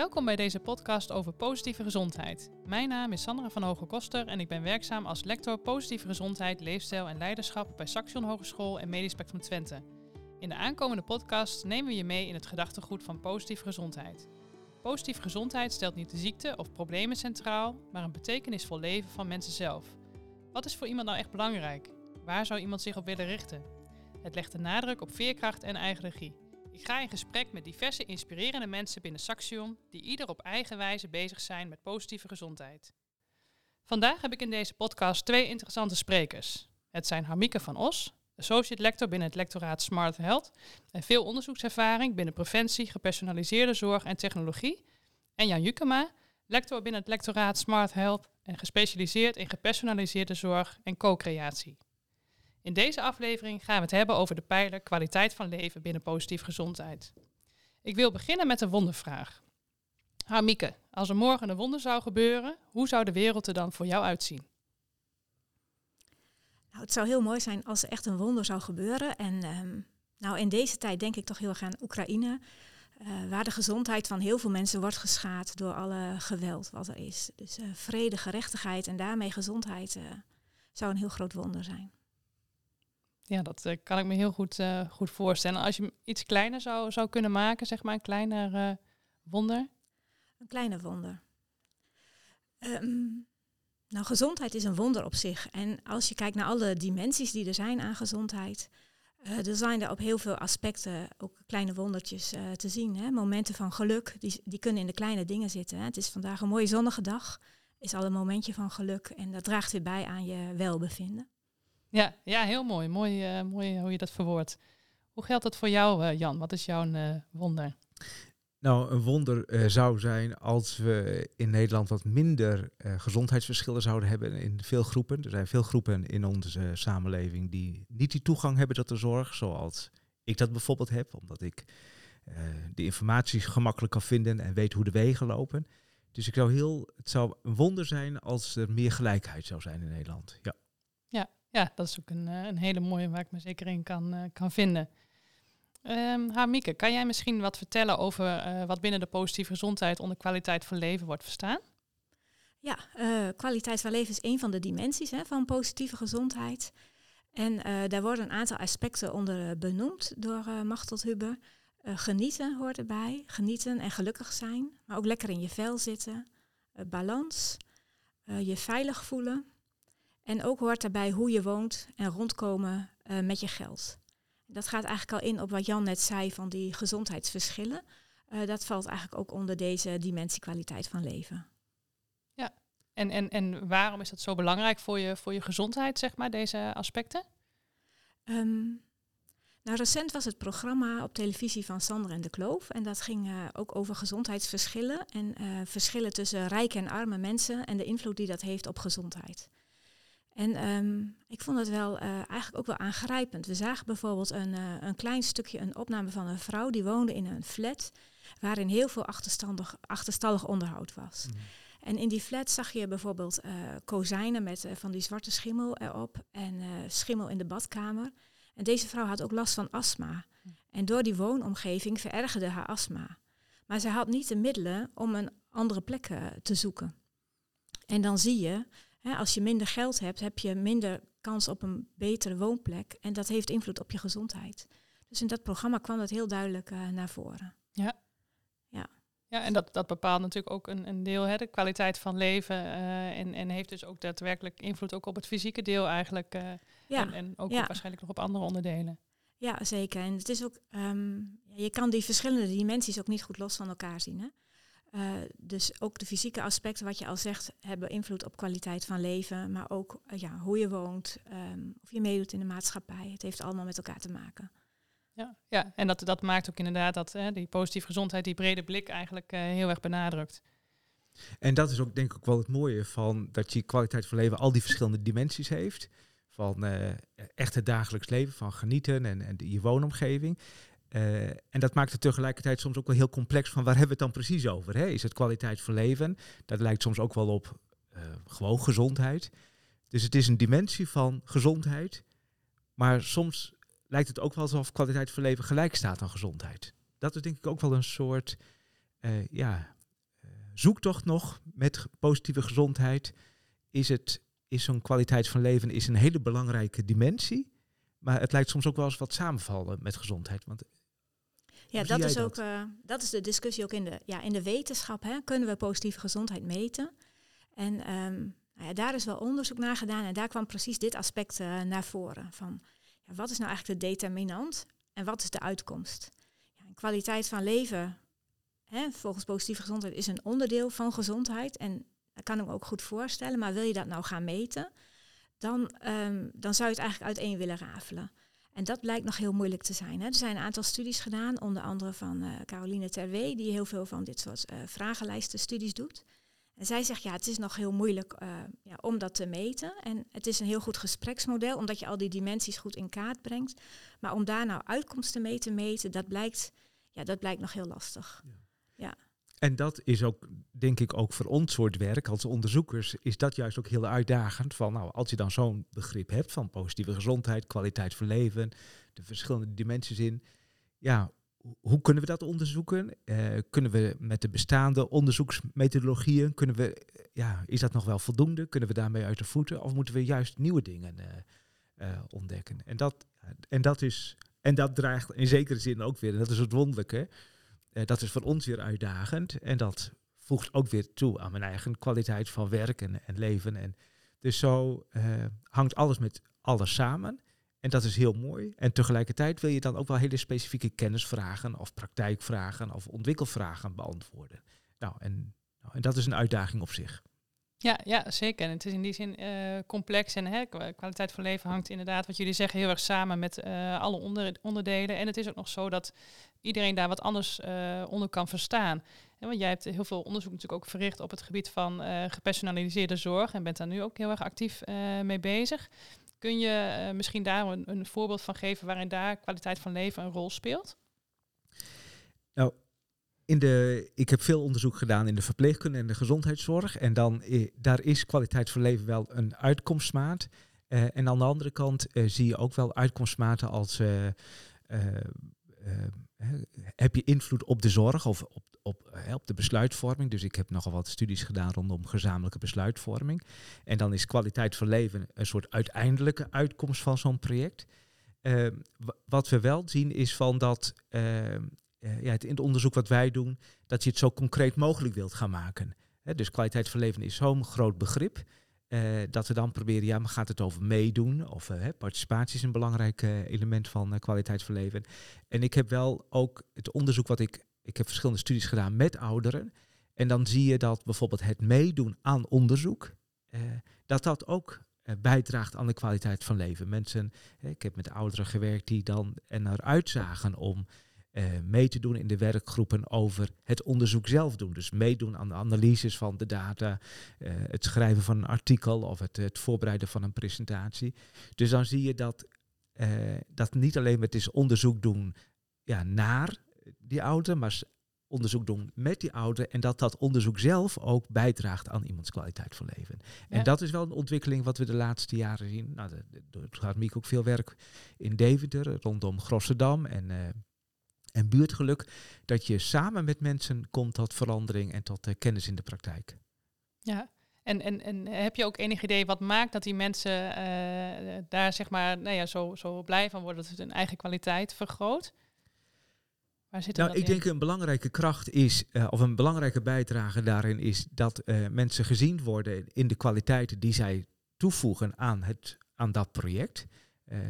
[0.00, 2.50] Welkom bij deze podcast over positieve gezondheid.
[2.64, 6.60] Mijn naam is Sandra van Hoge Koster en ik ben werkzaam als lector positieve gezondheid,
[6.60, 9.82] leefstijl en leiderschap bij Saxion Hogeschool en Medisch Spectrum Twente.
[10.38, 14.28] In de aankomende podcast nemen we je mee in het gedachtegoed van positieve gezondheid.
[14.82, 19.52] Positieve gezondheid stelt niet de ziekte of problemen centraal, maar een betekenisvol leven van mensen
[19.52, 19.84] zelf.
[20.52, 21.90] Wat is voor iemand nou echt belangrijk?
[22.24, 23.62] Waar zou iemand zich op willen richten?
[24.22, 26.34] Het legt de nadruk op veerkracht en eigen regie.
[26.72, 31.08] Ik ga in gesprek met diverse inspirerende mensen binnen Saxion die ieder op eigen wijze
[31.08, 32.92] bezig zijn met positieve gezondheid.
[33.84, 36.68] Vandaag heb ik in deze podcast twee interessante sprekers.
[36.90, 40.50] Het zijn Harmieke van Os, associate lector binnen het lectoraat Smart Health
[40.90, 44.84] en veel onderzoekservaring binnen preventie, gepersonaliseerde zorg en technologie.
[45.34, 46.10] En Jan Jukema,
[46.46, 51.78] lector binnen het lectoraat Smart Health en gespecialiseerd in gepersonaliseerde zorg en co-creatie.
[52.62, 56.44] In deze aflevering gaan we het hebben over de pijler kwaliteit van leven binnen positieve
[56.44, 57.12] gezondheid.
[57.82, 59.42] Ik wil beginnen met een wondervraag.
[60.24, 63.86] Harmieke, als er morgen een wonder zou gebeuren, hoe zou de wereld er dan voor
[63.86, 64.46] jou uitzien?
[66.70, 69.16] Nou, het zou heel mooi zijn als er echt een wonder zou gebeuren.
[69.16, 69.86] En um,
[70.18, 72.40] nou, in deze tijd denk ik toch heel erg aan Oekraïne,
[73.00, 76.96] uh, waar de gezondheid van heel veel mensen wordt geschaad door alle geweld wat er
[76.96, 77.30] is.
[77.34, 80.02] Dus uh, vrede, gerechtigheid en daarmee gezondheid uh,
[80.72, 81.92] zou een heel groot wonder zijn.
[83.30, 85.62] Ja, dat uh, kan ik me heel goed, uh, goed voorstellen.
[85.62, 88.76] Als je iets kleiner zou, zou kunnen maken, zeg maar, een kleiner uh,
[89.22, 89.68] wonder.
[90.38, 91.22] Een kleiner wonder.
[92.58, 93.26] Um,
[93.88, 95.48] nou, gezondheid is een wonder op zich.
[95.48, 98.70] En als je kijkt naar alle dimensies die er zijn aan gezondheid,
[99.22, 102.96] er zijn er op heel veel aspecten ook kleine wondertjes te zien.
[102.96, 103.10] Hè?
[103.10, 105.78] Momenten van geluk, die, die kunnen in de kleine dingen zitten.
[105.78, 105.84] Hè?
[105.84, 107.40] Het is vandaag een mooie zonnige dag,
[107.78, 111.28] is al een momentje van geluk en dat draagt weer bij aan je welbevinden.
[111.90, 112.88] Ja, ja heel mooi.
[112.88, 114.58] Mooi, uh, mooi hoe je dat verwoordt.
[115.12, 116.38] Hoe geldt dat voor jou, uh, Jan?
[116.38, 116.86] Wat is jouw
[117.30, 117.76] wonder?
[118.58, 124.62] Nou, een wonder zou zijn als we in Nederland wat minder gezondheidsverschillen zouden hebben in
[124.62, 125.22] veel groepen.
[125.22, 129.34] Er zijn veel groepen in onze samenleving die niet die toegang hebben tot de zorg,
[129.34, 129.90] zoals
[130.24, 131.64] ik dat bijvoorbeeld heb, omdat ik
[132.74, 135.66] de informatie gemakkelijk kan vinden en weet hoe de wegen lopen.
[136.12, 139.82] Dus ik zou heel, het zou een wonder zijn als er meer gelijkheid zou zijn
[139.82, 140.38] in Nederland.
[140.42, 140.54] Ja.
[141.50, 144.22] Ja, dat is ook een, een hele mooie waar ik me zeker in kan, uh,
[144.32, 144.88] kan vinden.
[145.82, 150.16] Um, Hamieke, kan jij misschien wat vertellen over uh, wat binnen de positieve gezondheid onder
[150.16, 151.58] kwaliteit van leven wordt verstaan?
[152.60, 156.72] Ja, uh, kwaliteit van leven is een van de dimensies hè, van positieve gezondheid.
[157.32, 157.56] En
[157.88, 161.38] daar worden een aantal aspecten onder benoemd door Machtel Huber.
[161.82, 166.26] genieten hoort erbij, genieten en gelukkig zijn, maar ook lekker in je vel zitten.
[166.86, 167.56] balans,
[168.24, 169.44] je veilig voelen,
[170.30, 173.98] en ook hoort daarbij hoe je woont en rondkomen uh, met je geld.
[174.46, 177.82] Dat gaat eigenlijk al in op wat Jan net zei van die gezondheidsverschillen.
[178.32, 181.46] Uh, dat valt eigenlijk ook onder deze dimensie kwaliteit van leven.
[182.34, 182.54] Ja,
[182.92, 186.30] en, en, en waarom is dat zo belangrijk voor je, voor je gezondheid, zeg maar,
[186.30, 187.24] deze aspecten?
[188.24, 188.82] Um,
[189.62, 192.70] nou, recent was het programma op televisie van Sander en de Kloof.
[192.70, 195.34] En dat ging uh, ook over gezondheidsverschillen en
[195.66, 199.48] verschillen tussen rijke en arme mensen en de invloed die dat heeft op gezondheid.
[200.34, 203.46] En um, ik vond het wel uh, eigenlijk ook wel aangrijpend.
[203.46, 207.14] We zagen bijvoorbeeld een, uh, een klein stukje, een opname van een vrouw die woonde
[207.14, 207.92] in een flat
[208.40, 211.26] waarin heel veel achterstallig, achterstallig onderhoud was.
[211.26, 211.36] Mm.
[211.80, 213.52] En in die flat zag je bijvoorbeeld uh,
[213.84, 218.10] kozijnen met van die zwarte schimmel erop en schimmel in de badkamer.
[218.54, 220.24] En deze vrouw had ook last van astma.
[220.42, 220.54] Mm.
[220.70, 223.18] En door die woonomgeving verergerde haar astma.
[223.66, 226.10] Maar zij had niet de middelen om een andere plek
[226.42, 226.94] te zoeken.
[227.86, 228.66] En dan zie je
[229.00, 232.96] Hè, als je minder geld hebt, heb je minder kans op een betere woonplek.
[233.00, 234.66] En dat heeft invloed op je gezondheid.
[235.08, 237.54] Dus in dat programma kwam dat heel duidelijk uh, naar voren.
[237.72, 238.00] Ja.
[238.68, 238.86] Ja.
[239.26, 242.56] Ja, en dat, dat bepaalt natuurlijk ook een, een deel, hè, de kwaliteit van leven.
[242.56, 246.34] Uh, en, en heeft dus ook daadwerkelijk invloed ook op het fysieke deel eigenlijk.
[246.34, 246.52] Uh,
[246.86, 247.00] ja.
[247.00, 247.66] En, en ook ja.
[247.66, 248.98] waarschijnlijk nog op andere onderdelen.
[249.36, 250.02] Ja, zeker.
[250.02, 253.68] En het is ook, um, je kan die verschillende dimensies ook niet goed los van
[253.68, 254.20] elkaar zien.
[254.20, 254.26] Hè?
[254.90, 259.00] Uh, dus ook de fysieke aspecten, wat je al zegt, hebben invloed op kwaliteit van
[259.00, 259.52] leven.
[259.52, 263.10] Maar ook uh, ja, hoe je woont, um, of je meedoet in de maatschappij.
[263.10, 264.50] Het heeft allemaal met elkaar te maken.
[265.12, 265.72] Ja, ja.
[265.74, 269.32] en dat, dat maakt ook inderdaad dat hè, die positieve gezondheid, die brede blik eigenlijk
[269.32, 270.42] uh, heel erg benadrukt.
[271.38, 274.18] En dat is ook denk ik ook wel het mooie van dat je kwaliteit van
[274.18, 275.88] leven al die verschillende dimensies heeft.
[276.28, 276.64] Van
[277.34, 280.38] echt het dagelijks leven, van genieten en, en de, je woonomgeving.
[280.90, 284.04] Uh, en dat maakt het tegelijkertijd soms ook wel heel complex van waar hebben we
[284.04, 284.76] het dan precies over?
[284.76, 284.86] Hè?
[284.86, 286.16] Is het kwaliteit van leven?
[286.44, 287.58] Dat lijkt soms ook wel op
[287.96, 289.30] uh, gewoon gezondheid.
[289.88, 292.04] Dus het is een dimensie van gezondheid.
[292.74, 293.52] Maar soms
[293.86, 296.74] lijkt het ook wel alsof kwaliteit van leven gelijk staat aan gezondheid.
[296.98, 298.36] Dat is denk ik ook wel een soort
[299.00, 299.74] uh, ja,
[300.54, 303.14] zoektocht nog met positieve gezondheid
[303.70, 307.52] is het is zo'n kwaliteit van leven is een hele belangrijke dimensie.
[307.98, 310.44] Maar het lijkt soms ook wel eens wat samenvallen met gezondheid.
[310.44, 310.62] Want
[311.70, 312.66] ja, dat is ook dat?
[312.82, 315.02] dat is de discussie ook in de, ja, in de wetenschap.
[315.02, 315.20] Hè?
[315.24, 316.90] Kunnen we positieve gezondheid meten?
[317.54, 320.94] En um, nou ja, daar is wel onderzoek naar gedaan en daar kwam precies dit
[320.94, 322.32] aspect naar voren.
[322.32, 322.60] Van
[323.04, 326.10] ja, wat is nou eigenlijk de determinant en wat is de uitkomst?
[326.54, 327.98] Ja, kwaliteit van leven,
[328.64, 331.56] hè, volgens positieve gezondheid, is een onderdeel van gezondheid.
[331.56, 333.38] En dat kan ik me ook goed voorstellen.
[333.38, 334.72] Maar wil je dat nou gaan meten,
[335.38, 338.10] dan, ehm, dan zou je het eigenlijk uiteen willen rafelen.
[338.52, 340.00] En dat blijkt nog heel moeilijk te zijn.
[340.00, 340.06] Hè.
[340.06, 343.86] Er zijn een aantal studies gedaan, onder andere van uh, Caroline Terwee, die heel veel
[343.86, 346.04] van dit soort uh, vragenlijsten studies doet.
[346.56, 348.28] En zij zegt, ja, het is nog heel moeilijk uh,
[348.62, 349.74] ja, om dat te meten.
[349.82, 353.22] En het is een heel goed gespreksmodel, omdat je al die dimensies goed in kaart
[353.22, 353.60] brengt.
[354.00, 356.52] Maar om daar nou uitkomsten mee te meten, dat blijkt,
[356.90, 358.22] ja, dat blijkt nog heel lastig.
[358.76, 358.86] Ja.
[358.86, 358.94] ja.
[359.40, 363.36] En dat is ook, denk ik, ook voor ons soort werk als onderzoekers, is dat
[363.36, 364.54] juist ook heel uitdagend.
[364.54, 368.50] Van, nou, als je dan zo'n begrip hebt van positieve gezondheid, kwaliteit van leven,
[368.92, 370.22] de verschillende dimensies in.
[370.78, 371.10] Ja,
[371.60, 372.94] hoe kunnen we dat onderzoeken?
[373.04, 376.82] Uh, kunnen we met de bestaande onderzoeksmethodologieën, kunnen we,
[377.12, 378.46] ja, is dat nog wel voldoende?
[378.46, 379.62] Kunnen we daarmee uit de voeten?
[379.62, 382.62] Of moeten we juist nieuwe dingen uh, uh, ontdekken?
[382.64, 383.06] En dat,
[383.48, 386.52] en dat is, en dat dreigt in zekere zin ook weer, en dat is het
[386.52, 387.08] wonderlijke,
[387.72, 389.38] dat is voor ons weer uitdagend.
[389.38, 393.56] En dat voegt ook weer toe aan mijn eigen kwaliteit van werk en, en leven.
[393.56, 393.76] En
[394.20, 394.86] dus zo
[395.42, 397.20] hangt alles met alles samen.
[397.60, 398.52] En dat is heel mooi.
[398.56, 404.42] En tegelijkertijd wil je dan ook wel hele specifieke kennisvragen of praktijkvragen of ontwikkelvragen beantwoorden.
[404.78, 407.02] Nou, en, nou, en dat is een uitdaging op zich.
[407.56, 408.46] Ja, ja, zeker.
[408.46, 410.44] En het is in die zin uh, complex en hè,
[410.76, 413.42] kwaliteit van leven hangt inderdaad, wat jullie zeggen, heel erg samen met
[413.78, 414.96] alle onder, onderdelen.
[414.96, 415.92] En het is ook nog zo dat
[416.40, 418.82] iedereen daar wat anders uh, onder kan verstaan.
[419.18, 423.32] Want jij hebt heel veel onderzoek natuurlijk ook verricht op het gebied van gepersonaliseerde zorg
[423.32, 424.62] en bent daar nu ook heel erg actief
[425.02, 425.68] mee bezig.
[426.18, 430.10] Kun je misschien daar een, een, voorbeeld van geven waarin daar kwaliteit van leven een
[430.10, 430.76] rol speelt?
[432.34, 432.52] Nou,
[433.24, 436.78] in de, ik heb veel onderzoek gedaan in de verpleegkunde en de gezondheidszorg.
[436.78, 437.22] En dan,
[437.56, 440.28] daar is kwaliteit van leven wel een uitkomstmaat.
[440.68, 443.80] En aan de andere kant zie je ook wel uitkomstmaten als
[446.76, 450.10] heb je invloed op de zorg of op, op, de besluitvorming.
[450.10, 453.22] Dus ik heb nogal wat studies gedaan rondom gezamenlijke besluitvorming.
[453.64, 457.66] En dan is kwaliteit van leven een soort uiteindelijke uitkomst van zo'n project.
[458.22, 458.46] Uh,
[459.04, 461.34] wat we wel zien is van dat uh,
[461.80, 465.30] ja, in het onderzoek wat wij doen, dat je het zo concreet mogelijk wilt gaan
[465.30, 465.76] maken.
[466.14, 468.22] dus kwaliteit van leven is zo'n groot begrip.
[468.72, 471.28] Uh, dat we dan proberen, ja, maar gaat het over meedoen?
[471.28, 474.84] Of uh, participatie is een belangrijk uh, element van kwaliteit van leven.
[475.28, 478.96] En ik heb wel ook het onderzoek wat ik, ik heb verschillende studies gedaan met
[478.96, 479.52] ouderen.
[479.94, 482.94] En dan zie je dat bijvoorbeeld het meedoen aan onderzoek,
[483.86, 484.60] dat dat ook
[484.98, 486.68] bijdraagt aan de kwaliteit van leven.
[486.68, 490.66] Mensen, ik heb met ouderen gewerkt die dan er naar uitzagen om
[491.12, 494.52] uh, mee te doen in de werkgroepen over het onderzoek zelf doen.
[494.52, 496.80] Dus meedoen aan de analyses van de data,
[497.18, 500.94] uh, het schrijven van een artikel of het, het, voorbereiden van een presentatie.
[501.34, 502.26] Dus dan zie je dat,
[502.74, 502.88] uh,
[503.28, 505.14] dat niet alleen met is onderzoek doen
[505.62, 506.36] ja, naar
[506.78, 507.62] die ouder, maar
[508.06, 512.56] onderzoek doen met die ouder en dat dat onderzoek zelf ook bijdraagt aan iemands kwaliteit
[512.56, 512.98] van leven.
[513.00, 513.36] Ja.
[513.36, 515.72] En dat is wel een ontwikkeling wat we de laatste jaren zien.
[515.74, 515.90] Nou,
[516.30, 517.56] er gaat Miek ook veel werk
[517.96, 520.10] in Deventer, rondom Grossendam en
[521.12, 521.86] en buurtgeluk,
[522.24, 526.18] dat je samen met mensen komt tot verandering en tot uh, kennis in de praktijk.
[526.80, 527.10] Ja,
[527.42, 531.52] en, en, en heb je ook enig idee wat maakt dat die mensen uh, daar
[531.52, 535.12] zeg maar nou ja, zo, zo blij van worden dat het hun eigen kwaliteit vergroot?
[536.48, 537.04] Waar zit nou, ik in?
[537.04, 542.22] denk een belangrijke kracht is, uh, of een belangrijke bijdrage daarin is dat mensen gezien
[542.22, 546.66] worden in de kwaliteiten die zij toevoegen aan, het, aan dat project.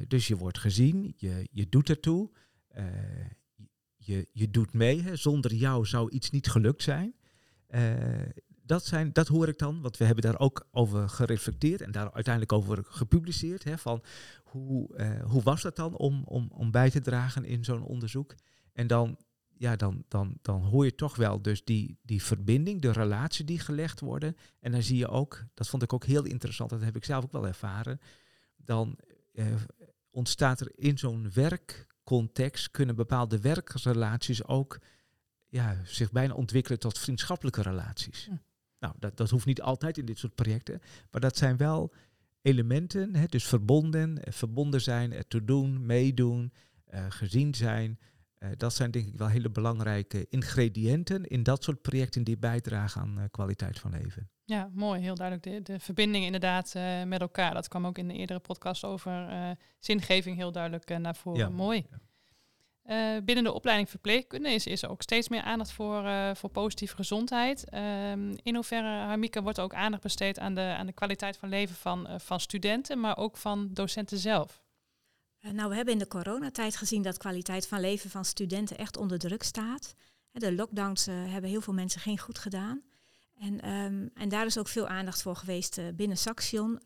[0.08, 2.30] dus je wordt gezien, je, je doet ertoe
[4.10, 5.02] je, je doet mee.
[5.02, 5.16] Hè.
[5.16, 7.14] Zonder jou zou iets niet gelukt zijn.
[7.68, 7.94] Uh,
[8.62, 12.12] dat, zijn, dat hoor ik dan, want we hebben daar ook over gereflecteerd en daar
[12.12, 13.64] uiteindelijk over gepubliceerd.
[13.64, 14.02] Hè, van
[14.44, 18.34] hoe, uh, hoe was dat dan om, om, om bij te dragen in zo'n onderzoek?
[18.72, 19.16] En dan,
[19.56, 23.58] ja, dan, dan, dan hoor je toch wel dus die, die verbinding, de relatie die
[23.58, 24.36] gelegd worden.
[24.60, 27.24] En dan zie je ook, dat vond ik ook heel interessant, dat heb ik zelf
[27.24, 28.00] ook wel ervaren.
[28.56, 28.98] Dan
[29.32, 29.46] uh,
[30.10, 34.78] ontstaat er in zo'n werk context kunnen bepaalde werkrelaties ook
[35.46, 38.24] ja, zich bijna ontwikkelen tot vriendschappelijke relaties.
[38.24, 38.34] Hm.
[38.78, 41.92] Nou, dat, dat hoeft niet altijd in dit soort projecten, maar dat zijn wel
[42.42, 46.52] elementen, hè, dus verbonden, eh, verbonden zijn, er te doen, meedoen,
[46.94, 47.98] uh, gezien zijn.
[48.56, 53.28] Dat zijn denk ik wel hele belangrijke ingrediënten in dat soort projecten die bijdragen aan
[53.30, 54.30] kwaliteit van leven.
[54.44, 55.00] Ja, mooi.
[55.00, 55.66] Heel duidelijk.
[55.66, 56.74] De, de verbinding inderdaad
[57.06, 57.54] met elkaar.
[57.54, 59.28] Dat kwam ook in de eerdere podcast over
[59.78, 61.38] zingeving heel duidelijk naar voren.
[61.38, 61.86] Ja, mooi.
[62.86, 66.96] Uh, binnen de opleiding verpleegkunde is, is er ook steeds meer aandacht voor, voor positieve
[66.96, 67.74] gezondheid.
[67.74, 71.48] Um, in hoeverre, Harmika, wordt er ook aandacht besteed aan de, aan de kwaliteit van
[71.48, 74.62] leven van, van studenten, maar ook van docenten zelf?
[75.40, 79.18] Nou, we hebben in de coronatijd gezien dat kwaliteit van leven van studenten echt onder
[79.18, 79.94] druk staat.
[80.32, 82.82] De lockdowns hebben heel veel mensen geen goed gedaan.
[83.38, 86.80] En, um, en daar is ook veel aandacht voor geweest binnen Saxion.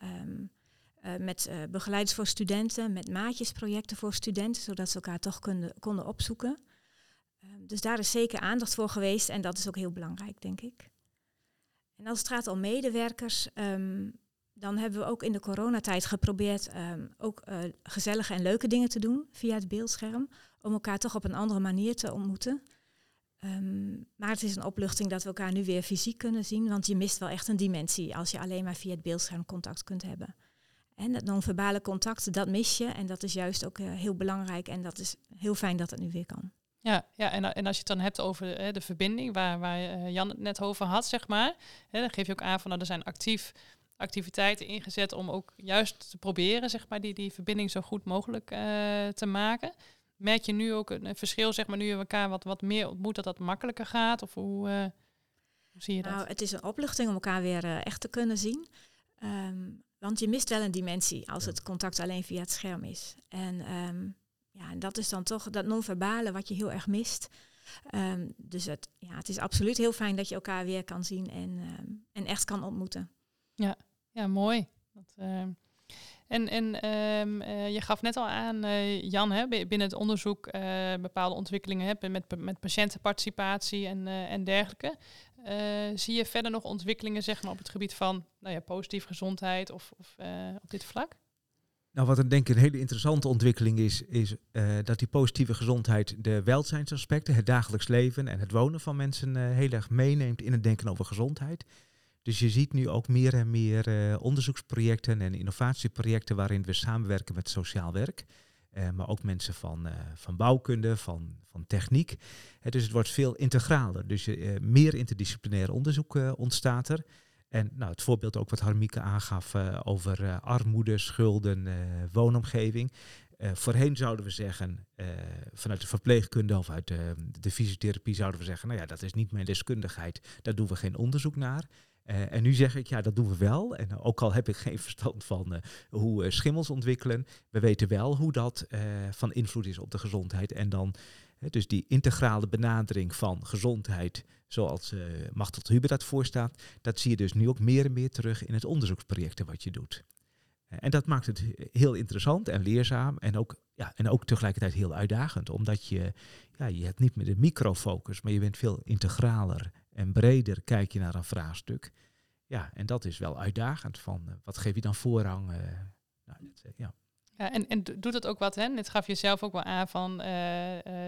[1.04, 5.74] Uh, met uh, begeleiders voor studenten, met maatjesprojecten voor studenten, zodat ze elkaar toch konden,
[5.78, 6.58] konden opzoeken.
[7.40, 10.60] Uh, dus daar is zeker aandacht voor geweest en dat is ook heel belangrijk, denk
[10.60, 10.90] ik.
[11.96, 13.48] En als het gaat om medewerkers,
[14.54, 18.88] dan hebben we ook in de coronatijd geprobeerd um, ook eh, gezellige en leuke dingen
[18.88, 20.28] te doen via het beeldscherm,
[20.60, 22.62] om elkaar toch op een andere manier te ontmoeten.
[23.44, 26.86] Um, maar het is een opluchting dat we elkaar nu weer fysiek kunnen zien, want
[26.86, 30.02] je mist wel echt een dimensie als je alleen maar via het beeldscherm contact kunt
[30.02, 30.34] hebben.
[30.94, 32.86] En dat non-verbale contact, dat mis je.
[32.86, 34.68] En dat is juist ook uh, heel belangrijk.
[34.68, 36.52] En dat is heel fijn dat het nu weer kan.
[36.80, 40.10] Ja, ja en, en als je het dan hebt over uh, de verbinding, waar, waar
[40.10, 41.54] Jan het net over had, zeg maar.
[41.90, 43.52] Hè, dan geef je ook aan van nou, er zijn actief
[43.96, 48.46] activiteiten ingezet om ook juist te proberen, zeg maar, die, die verbinding zo goed mogelijk
[49.14, 49.72] te maken.
[50.16, 53.14] Merk je nu ook een, verschil, zeg maar, nu je elkaar wat, wat meer ontmoet,
[53.14, 54.22] dat dat makkelijker gaat?
[54.22, 54.68] Of hoe,
[55.70, 56.12] hoe zie je dat?
[56.12, 58.68] Nou, het is een opluchting om elkaar weer echt te kunnen zien.
[59.22, 63.14] Um, want je mist wel een dimensie als het contact alleen via het scherm is.
[63.28, 64.16] En um,
[64.50, 67.28] ja, dat is dan toch dat non-verbale wat je heel erg mist.
[67.94, 71.30] Um, dus het, ja, het is absoluut heel fijn dat je elkaar weer kan zien
[71.30, 73.10] en, um, en echt kan ontmoeten.
[73.54, 73.76] Ja,
[74.10, 74.66] ja mooi.
[74.92, 75.42] Dat, uh,
[76.26, 80.94] en en uh, je gaf net al aan, uh, Jan, hè, binnen het onderzoek uh,
[81.00, 84.96] bepaalde ontwikkelingen hebben met, met patiëntenparticipatie en, en dergelijke.
[85.94, 89.70] Zie je verder nog ontwikkelingen zeg maar, op het gebied van nou ja, positieve gezondheid
[89.70, 90.16] of, of
[90.62, 91.16] op dit vlak?
[91.90, 94.34] Nou, wat ik denk een hele interessante ontwikkeling is, is
[94.82, 99.70] dat die positieve gezondheid de welzijnsaspecten, het dagelijks leven en het wonen van mensen heel
[99.70, 101.64] erg meeneemt in het denken over gezondheid.
[102.24, 107.48] Dus je ziet nu ook meer en meer onderzoeksprojecten en innovatieprojecten waarin we samenwerken met
[107.48, 108.24] sociaal werk.
[108.72, 112.16] Uh, maar ook mensen van, uh, van bouwkunde, van, van techniek.
[112.60, 114.06] Dus het wordt veel integraler.
[114.06, 114.28] Dus
[114.60, 117.04] meer interdisciplinair onderzoek ontstaat er.
[117.48, 119.54] En nou, het voorbeeld ook wat Harmieke aangaf
[119.84, 121.68] over armoede, schulden,
[122.12, 122.92] woonomgeving.
[123.38, 124.86] voorheen zouden we zeggen,
[125.52, 129.12] vanuit de verpleegkunde of uit de, de fysiotherapie zouden we zeggen, nou ja, dat is
[129.12, 131.68] niet mijn deskundigheid, daar doen we geen onderzoek naar.
[132.06, 133.76] Uh, en nu zeg ik, ja, dat doen we wel.
[133.76, 135.58] En ook al heb ik geen verstand van uh,
[135.90, 138.66] hoe schimmels ontwikkelen, we weten wel hoe dat
[139.10, 140.52] van invloed is op de gezondheid.
[140.52, 140.94] En dan,
[141.38, 147.16] dus die integrale benadering van gezondheid, zoals uh, Machtel Huber dat voorstaat, dat zie je
[147.16, 150.04] dus nu ook meer en meer terug in het onderzoeksprojecten wat je doet.
[150.68, 154.94] en dat maakt het heel interessant en leerzaam en ook, ja, en ook tegelijkertijd heel
[154.94, 156.12] uitdagend, omdat je,
[156.58, 160.92] ja, je hebt niet meer de microfocus, maar je bent veel integraler en breder kijk
[160.92, 161.92] je naar een vraagstuk.
[162.46, 165.50] Ja, en dat is wel uitdagend van uh, wat geef je dan voorrang?
[165.50, 165.56] Uh,
[166.24, 166.94] nou, dit, uh, ja.
[167.36, 168.74] Ja, en, en doet het ook wat, hè?
[168.74, 170.16] Dit gaf je zelf ook wel aan van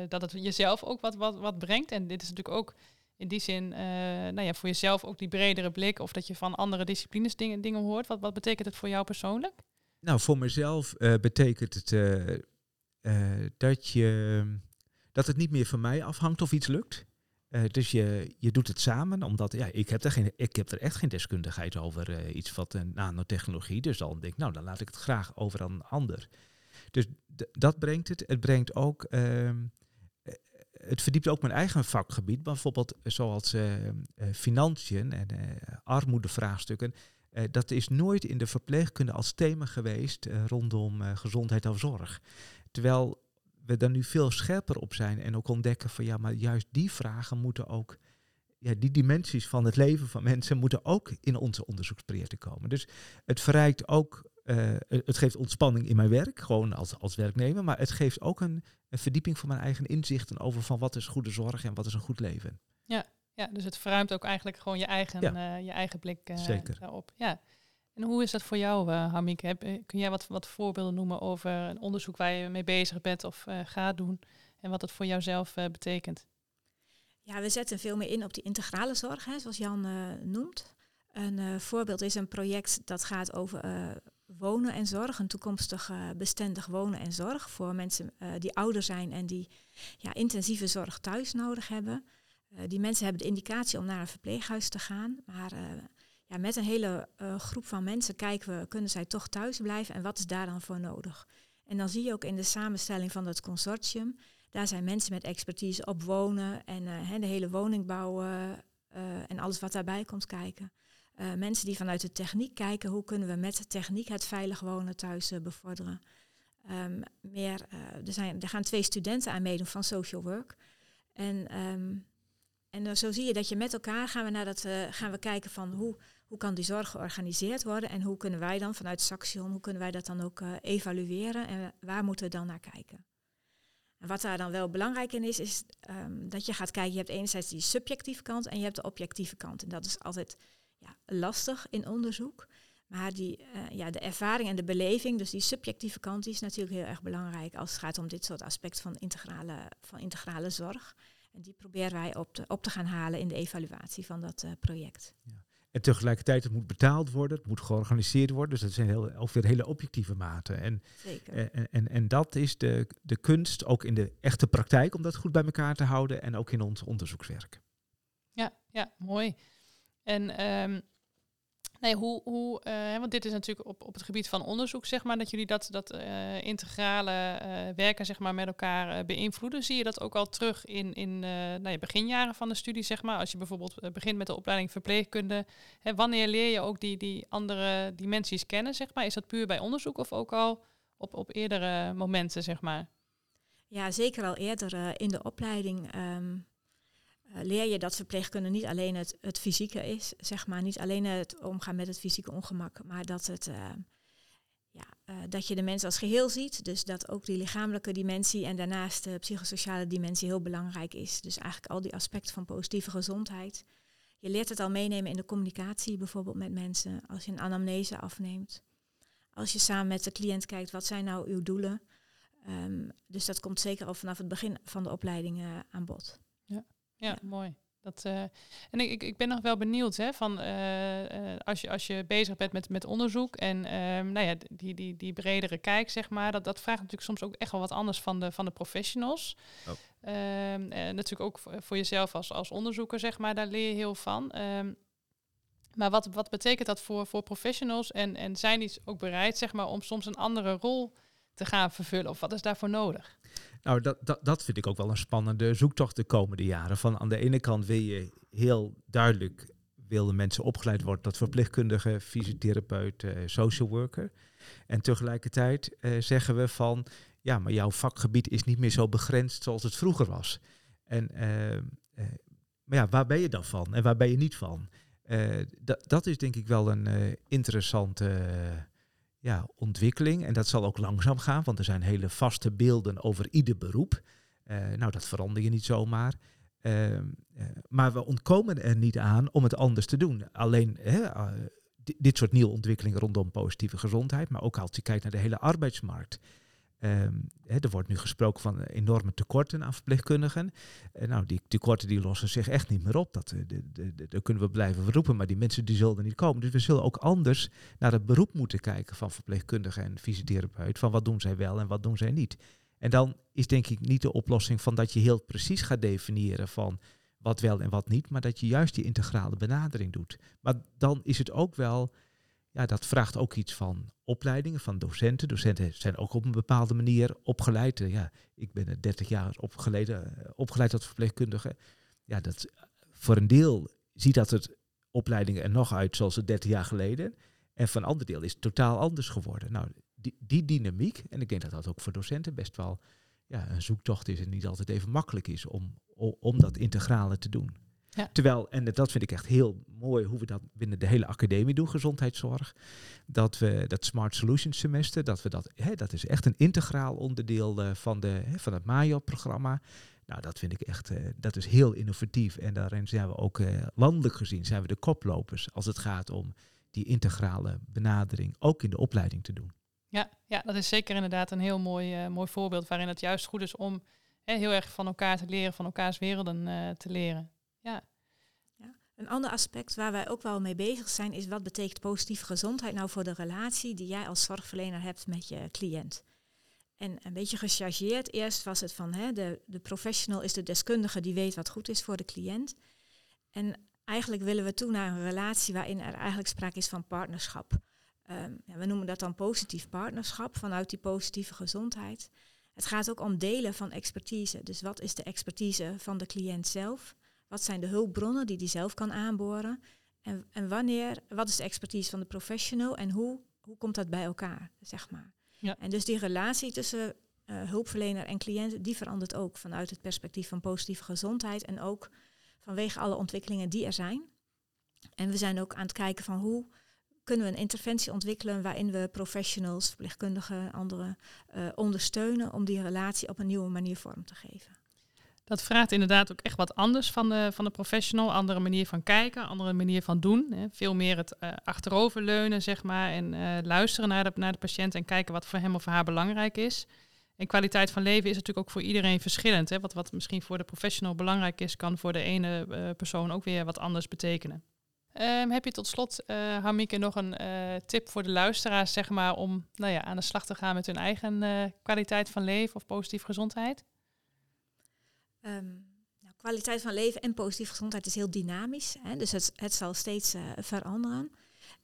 [0.08, 1.90] dat het jezelf ook wat, wat, wat brengt.
[1.90, 2.74] En dit is natuurlijk ook
[3.16, 6.54] in die zin, nou ja, voor jezelf ook die bredere blik of dat je van
[6.54, 8.06] andere disciplines dingen, dingen hoort.
[8.06, 9.62] Wat, wat betekent het voor jou persoonlijk?
[10.00, 11.90] Nou, voor mezelf betekent het
[13.56, 14.44] dat, je,
[15.12, 17.04] dat het niet meer van mij afhangt of iets lukt.
[17.50, 20.70] Uh, dus je, je doet het samen, omdat ja, ik, heb er geen, ik heb
[20.70, 23.80] er echt geen deskundigheid over uh, iets wat uh, nanotechnologie.
[23.80, 26.28] Dus dan denk ik, nou, dan laat ik het graag over aan een ander.
[26.90, 27.06] Dus
[27.52, 28.24] dat brengt het.
[28.26, 29.56] Het brengt ook, ehm,
[30.70, 33.56] het verdiept ook mijn eigen vakgebied, bijvoorbeeld zoals
[34.32, 35.28] financiën en
[35.84, 36.94] armoedevraagstukken.
[37.50, 42.20] dat is nooit in de verpleegkunde als thema geweest rondom gezondheid of zorg.
[42.70, 43.25] Terwijl
[43.66, 46.92] we daar nu veel scherper op zijn en ook ontdekken van ja, maar juist die
[46.92, 47.98] vragen moeten ook,
[48.58, 52.68] ja, die dimensies van het leven van mensen moeten ook in onze onderzoeksprojecten komen.
[52.68, 52.88] Dus
[53.24, 57.78] het verrijkt ook, uh, het geeft ontspanning in mijn werk, gewoon als, als werknemer, maar
[57.78, 61.30] het geeft ook een, een verdieping van mijn eigen inzichten over van wat is goede
[61.30, 62.60] zorg en wat is een goed leven.
[62.84, 63.04] Ja,
[63.34, 65.58] ja dus het verruimt ook eigenlijk gewoon je eigen, ja.
[65.58, 66.76] uh, je eigen blik uh, Zeker.
[66.78, 67.12] daarop.
[67.16, 67.40] Ja.
[67.96, 69.40] En hoe is dat voor jou, uh, Hamik?
[69.40, 73.00] Heb, eh, kun jij wat, wat voorbeelden noemen over een onderzoek waar je mee bezig
[73.00, 74.20] bent of uh, gaat doen
[74.60, 76.26] en wat het voor jouzelf betekent?
[77.22, 79.86] Ja, we zetten veel meer in op die integrale zorg, hè, zoals Jan
[80.30, 80.74] noemt.
[81.12, 83.60] Een voorbeeld is een project dat gaat over
[84.26, 89.26] wonen en zorg, een toekomstig bestendig wonen en zorg voor mensen die ouder zijn en
[89.26, 89.48] die
[89.98, 92.04] ja, intensieve zorg thuis nodig hebben.
[92.66, 95.52] Die mensen hebben de indicatie om naar een verpleeghuis te gaan, maar
[96.26, 100.02] ja, met een hele groep van mensen kijken we, kunnen zij toch thuis blijven en
[100.02, 101.28] wat is daar dan voor nodig?
[101.64, 104.18] En dan zie je ook in de samenstelling van dat consortium,
[104.50, 106.84] daar zijn mensen met expertise op wonen en
[107.20, 108.22] de hele woningbouw
[109.28, 110.72] en alles wat daarbij komt kijken.
[111.20, 114.60] Uh, mensen die vanuit de techniek kijken, hoe kunnen we met de techniek het veilig
[114.60, 116.00] wonen thuis uh, bevorderen.
[116.70, 120.56] Um, meer, uh, er, zijn, er gaan twee studenten aan meedoen van social work.
[121.12, 122.06] En, um,
[122.70, 125.50] en zo zie je dat je met elkaar gaan we, naar dat, gaan we kijken
[125.50, 129.50] van hoe, hoe kan die zorg georganiseerd worden en hoe kunnen wij dan vanuit Saxion,
[129.50, 133.04] hoe kunnen wij dat dan ook evalueren en waar moeten we dan naar kijken.
[133.98, 136.98] En wat daar dan wel belangrijk in is, is um, dat je gaat kijken, je
[136.98, 139.62] hebt enerzijds die subjectieve kant en je hebt de objectieve kant.
[139.62, 140.38] En dat is altijd
[140.78, 142.46] ja, lastig in onderzoek.
[142.86, 146.76] Maar die, uh, ja, de ervaring en de beleving, dus die subjectieve kant, is natuurlijk
[146.76, 150.96] heel erg belangrijk als het gaat om dit soort aspecten van integrale, van integrale zorg.
[151.32, 154.42] En die proberen wij op te, op te gaan halen in de evaluatie van dat
[154.42, 155.14] uh, project.
[155.22, 155.45] Ja.
[155.76, 158.50] En tegelijkertijd, het moet betaald worden, het moet georganiseerd worden.
[158.50, 160.60] Dus dat zijn heel, ook weer hele objectieve maten.
[160.60, 161.50] En, Zeker.
[161.52, 165.16] En, en, en dat is de, de kunst, ook in de echte praktijk, om dat
[165.16, 166.22] goed bij elkaar te houden.
[166.22, 167.60] En ook in ons onderzoekswerk.
[168.32, 169.34] Ja, ja mooi.
[170.02, 170.82] En um,
[171.86, 175.04] nee, hoe, hoe uh, want dit is natuurlijk op, op het gebied van onderzoek, zeg
[175.04, 179.62] maar, dat jullie dat, dat uh, integrale uh, werken zeg maar, met elkaar beïnvloeden.
[179.62, 183.02] Zie je dat ook al terug in, in nou ja, beginjaren van de studie, zeg
[183.02, 183.18] maar?
[183.18, 185.46] Als je bijvoorbeeld begint met de opleiding verpleegkunde,
[185.80, 189.04] hè, wanneer leer je ook die, die andere dimensies kennen, zeg maar?
[189.04, 190.62] Is dat puur bij onderzoek of ook al
[190.96, 192.88] op, op eerdere momenten, zeg maar?
[193.68, 195.94] Ja, zeker al eerder in de opleiding.
[195.94, 196.16] Uh,
[197.42, 201.40] leer je dat verpleegkunde niet alleen het, het fysieke is, zeg maar, niet alleen het
[201.42, 203.70] omgaan met het fysieke ongemak, maar dat, het, uh,
[204.70, 206.64] ja, uh, dat je de mens als geheel ziet.
[206.64, 211.20] Dus dat ook die lichamelijke dimensie en daarnaast de psychosociale dimensie heel belangrijk is.
[211.20, 213.64] Dus eigenlijk al die aspecten van positieve gezondheid.
[214.18, 217.98] Je leert het al meenemen in de communicatie, bijvoorbeeld met mensen, als je een anamnese
[217.98, 218.62] afneemt.
[219.30, 221.82] Als je samen met de cliënt kijkt, wat zijn nou uw doelen?
[222.48, 226.20] Um, dus dat komt zeker al vanaf het begin van de opleiding aan bod.
[226.96, 227.16] Ja.
[227.22, 227.54] Mooi.
[227.86, 228.22] Dat, uh,
[228.70, 232.04] en ik, ik ben nog wel benieuwd hè, van uh, uh, als, je, als je
[232.06, 236.10] bezig bent met, met onderzoek en ehm, nou ja, die, die, die bredere kijk, zeg
[236.10, 238.50] maar, dat, dat vraagt natuurlijk soms ook echt wel wat anders van de, van de
[238.50, 239.36] professionals.
[239.66, 239.74] Oh.
[240.52, 243.94] Um, natuurlijk ook voor, voor, jezelf als, als onderzoeker, zeg maar, daar leer je heel
[243.94, 244.38] van.
[244.38, 244.76] Um,
[245.74, 249.52] maar wat, wat betekent dat voor, voor professionals en, en zijn die ook bereid, zeg
[249.52, 250.92] maar, om soms een andere rol
[251.36, 252.10] te gaan vervullen?
[252.10, 253.18] Of wat is daarvoor nodig?
[253.62, 256.76] Nou, dat, dat, dat vind ik ook wel een spannende zoektocht de komende jaren.
[256.76, 259.46] Van aan de ene kant wil je heel duidelijk,
[259.88, 264.12] willen mensen opgeleid worden tot verpleegkundige, fysiotherapeut, uh, social worker.
[264.66, 266.86] En tegelijkertijd uh, zeggen we van,
[267.20, 270.40] ja, maar jouw vakgebied is niet meer zo begrensd zoals het vroeger was.
[270.84, 271.20] En, uh,
[272.64, 274.68] maar ja, waar ben je dan van en waar ben je niet van?
[275.86, 278.26] dat is denk ik wel een interessante
[279.26, 280.24] ja, ontwikkeling.
[280.24, 284.02] En dat zal ook langzaam gaan, want er zijn hele vaste beelden over ieder beroep.
[284.46, 286.14] Uh, nou, dat verander je niet zomaar.
[286.62, 287.00] Uh, uh,
[287.68, 290.32] maar we ontkomen er niet aan om het anders te doen.
[290.32, 290.78] Alleen
[291.98, 295.38] dit soort nieuwe ontwikkelingen rondom positieve gezondheid, maar ook als je kijkt naar de hele
[295.38, 296.18] arbeidsmarkt.
[296.78, 300.50] Hè, er wordt nu gesproken van enorme tekorten aan verpleegkundigen.
[300.94, 303.12] Uh, nou, die tekorten die lossen zich echt niet meer op.
[303.12, 303.62] Dat, de,
[304.08, 306.40] de, kunnen we blijven roepen, maar die mensen die zullen niet komen.
[306.40, 310.78] Dus we zullen ook anders naar het beroep moeten kijken van verpleegkundigen en fysiotherapeut.
[310.78, 312.36] Van wat doen zij wel en wat doen zij niet.
[312.78, 316.48] En dan is denk ik niet de oplossing van dat je heel precies gaat definiëren
[316.48, 316.80] van
[317.16, 320.18] wat wel en wat niet, maar dat je juist die integrale benadering doet.
[320.40, 321.92] Maar dan is het ook wel
[322.56, 325.28] ja, dat vraagt ook iets van opleidingen, van docenten.
[325.28, 327.78] Docenten zijn ook op een bepaalde manier opgeleid.
[327.78, 330.00] Ja, ik ben 30 jaar opgeleid, eh,
[330.34, 331.56] opgeleid tot verpleegkundige.
[332.04, 332.46] Ja, dat,
[332.92, 334.56] voor een deel ziet dat het
[334.90, 337.14] opleidingen er nog uit zoals het 30 jaar geleden.
[337.54, 339.52] En van een ander deel is het totaal anders geworden.
[339.52, 342.80] Nou, die, die dynamiek, en ik denk dat dat ook voor docenten best wel
[343.26, 345.78] ja, een zoektocht is en niet altijd even makkelijk is om,
[346.20, 347.65] om dat integrale te doen.
[347.96, 348.08] Ja.
[348.12, 351.54] Terwijl, en dat vind ik echt heel mooi hoe we dat binnen de hele academie
[351.54, 352.54] doen, gezondheidszorg.
[353.06, 356.94] Dat we dat Smart Solutions semester, dat we dat, hè, dat is echt een integraal
[356.94, 359.60] onderdeel uh, van, de, hè, van het MAJO-programma.
[360.06, 362.36] Nou, dat vind ik echt, uh, dat is heel innovatief.
[362.36, 366.10] En daarin zijn we ook uh, landelijk gezien, zijn we de koplopers als het gaat
[366.10, 366.34] om
[366.70, 369.52] die integrale benadering ook in de opleiding te doen.
[369.88, 373.42] Ja, ja dat is zeker inderdaad een heel mooi, mooi voorbeeld waarin het juist goed
[373.42, 373.82] is om
[374.22, 376.44] hè, heel erg van elkaar te leren, van elkaars werelden
[376.76, 377.30] te leren.
[377.66, 377.84] Ja.
[378.56, 378.78] ja.
[378.94, 382.74] Een ander aspect waar wij ook wel mee bezig zijn is wat betekent positieve gezondheid
[382.74, 386.04] nou voor de relatie die jij als zorgverlener hebt met je cliënt.
[386.76, 391.00] En een beetje gechargeerd, eerst was het van hè, de, de professional is de deskundige
[391.00, 392.54] die weet wat goed is voor de cliënt.
[393.30, 397.52] En eigenlijk willen we toe naar een relatie waarin er eigenlijk sprake is van partnerschap.
[398.02, 402.10] Ehm, ja, we noemen dat dan positief partnerschap vanuit die positieve gezondheid.
[402.52, 404.42] Het gaat ook om delen van expertise.
[404.42, 406.94] Dus wat is de expertise van de cliënt zelf?
[407.28, 409.60] Wat zijn de hulpbronnen die die zelf kan aanboren?
[410.02, 413.90] En, en wanneer, wat is de expertise van de professional en hoe, hoe komt dat
[413.90, 415.12] bij elkaar, zeg maar?
[415.30, 415.56] Ja.
[415.58, 416.94] En dus die relatie tussen
[417.26, 421.90] uh, hulpverlener en cliënt, die verandert ook vanuit het perspectief van positieve gezondheid en ook
[422.40, 424.02] vanwege alle ontwikkelingen die er zijn.
[424.94, 426.46] En we zijn ook aan het kijken van hoe
[427.04, 430.98] kunnen we een interventie ontwikkelen waarin we professionals, verpleegkundigen, anderen
[431.34, 434.58] uh, ondersteunen om die relatie op een nieuwe manier vorm te geven.
[435.26, 438.12] Dat vraagt inderdaad ook echt wat anders van de, van de professional.
[438.12, 440.26] Andere manier van kijken, andere manier van doen.
[440.34, 440.46] Hè.
[440.50, 442.90] Veel meer het uh, achteroverleunen, zeg maar.
[442.90, 445.84] En uh, luisteren naar de, naar de patiënt en kijken wat voor hem of haar
[445.84, 446.66] belangrijk is.
[447.16, 449.48] En kwaliteit van leven is natuurlijk ook voor iedereen verschillend.
[449.48, 449.60] Hè.
[449.60, 453.24] Wat, wat misschien voor de professional belangrijk is, kan voor de ene uh, persoon ook
[453.24, 454.44] weer wat anders betekenen.
[454.92, 457.16] Um, heb je tot slot, uh, nog een
[457.66, 460.66] tip voor de luisteraars, zeg maar, om nou ja, aan de slag te gaan met
[460.66, 461.22] hun eigen
[461.62, 463.64] kwaliteit van leven of positieve gezondheid?
[465.26, 465.66] Um,
[466.00, 468.76] nou, kwaliteit van leven en positieve gezondheid is heel dynamisch.
[468.82, 468.96] Hè?
[468.96, 471.10] Dus het, het zal steeds veranderen.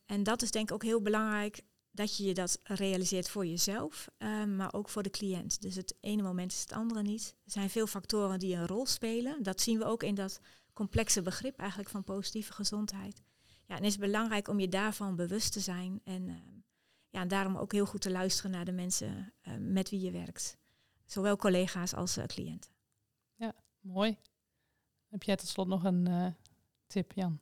[0.06, 4.08] En dat is denk ik ook heel belangrijk dat je je dat realiseert voor jezelf,
[4.18, 5.62] um, maar ook voor de cliënt.
[5.62, 7.34] Dus het ene moment is het andere niet.
[7.44, 9.42] Er zijn veel factoren die een rol spelen.
[9.42, 10.40] Dat zien we ook in dat
[10.72, 13.22] complexe begrip eigenlijk van positieve gezondheid.
[13.66, 16.34] Ja, en het is belangrijk om je daarvan bewust te zijn en uh,
[17.08, 20.56] ja, daarom ook heel goed te luisteren naar de mensen uh, met wie je werkt.
[21.06, 22.70] Zowel collega's als uh, cliënten.
[23.82, 24.16] Mooi.
[25.08, 26.34] Heb jij tot slot nog een
[26.86, 27.40] tip, Jan?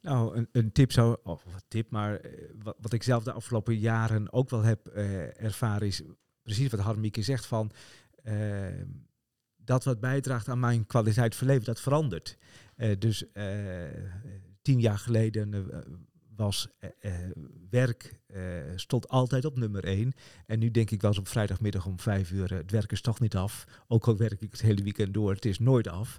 [0.00, 2.20] Nou, een, een, tip zou, of tip, maar
[2.62, 6.02] wat, wat, ik zelf de afgelopen jaren ook wel heb ervaren is
[6.42, 7.70] precies wat Harmieke zegt van
[8.22, 8.88] ehm,
[9.56, 12.38] dat wat bijdraagt aan mijn kwaliteit van leven, dat verandert.
[12.98, 13.24] Dus
[14.62, 15.50] tien jaar geleden
[16.36, 16.68] was
[17.70, 18.20] werk
[18.76, 20.12] stond altijd op nummer één.
[20.46, 23.20] En nu denk ik wel eens op vrijdagmiddag om vijf uur, het werk is toch
[23.20, 23.64] niet af.
[23.88, 26.18] Ook al werk ik het hele weekend door, het is nooit af.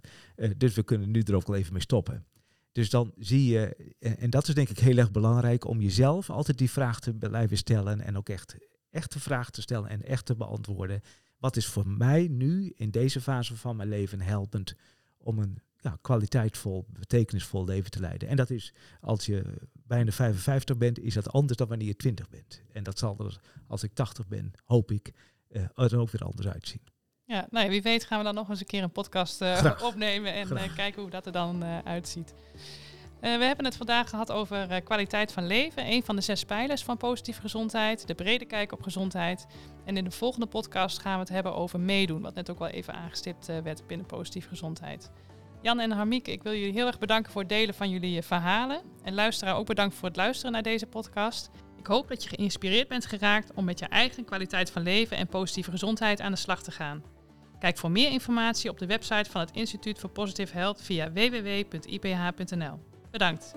[0.57, 2.25] dus we kunnen nu er ook wel even mee stoppen.
[2.71, 6.57] Dus dan zie je, en, dat is denk ik heel erg belangrijk, om jezelf altijd
[6.57, 8.55] die vraag te blijven stellen en ook echt
[8.89, 11.01] echte vraag te stellen en echt te beantwoorden.
[11.37, 14.75] Wat is voor mij nu in deze fase van mijn leven helpend
[15.17, 18.27] om een ja, kwaliteitvol, betekenisvol leven te leiden?
[18.27, 19.43] En dat is als je
[19.73, 22.61] bijna 55 bent, is dat anders dan wanneer je 20 bent.
[22.71, 25.13] En dat zal er, als ik 80 ben, hoop ik,
[25.51, 26.81] uh, er ook weer anders uitzien.
[27.25, 29.71] Ja, nou ja, wie weet gaan we dan nog eens een keer een podcast uh,
[29.89, 32.33] opnemen en uh, kijken hoe dat er dan uitziet.
[33.19, 36.97] We hebben het vandaag gehad over kwaliteit van leven, een van de zes pijlers van
[36.97, 39.45] positieve gezondheid, de brede kijk op gezondheid.
[39.85, 42.67] En in de volgende podcast gaan we het hebben over meedoen, wat net ook wel
[42.67, 45.11] even aangestipt werd binnen positieve gezondheid.
[45.63, 48.81] Jan en Harmieke, ik wil jullie heel erg bedanken voor het delen van jullie verhalen.
[49.03, 51.49] En luisteraar ook bedankt voor het luisteren naar deze podcast.
[51.77, 55.27] Ik hoop dat je geïnspireerd bent geraakt om met je eigen kwaliteit van leven en
[55.27, 57.03] positieve gezondheid aan de slag te gaan.
[57.59, 62.79] Kijk voor meer informatie op de website van het Instituut voor Positive Health via www.iph.nl.
[63.11, 63.53] Bedankt.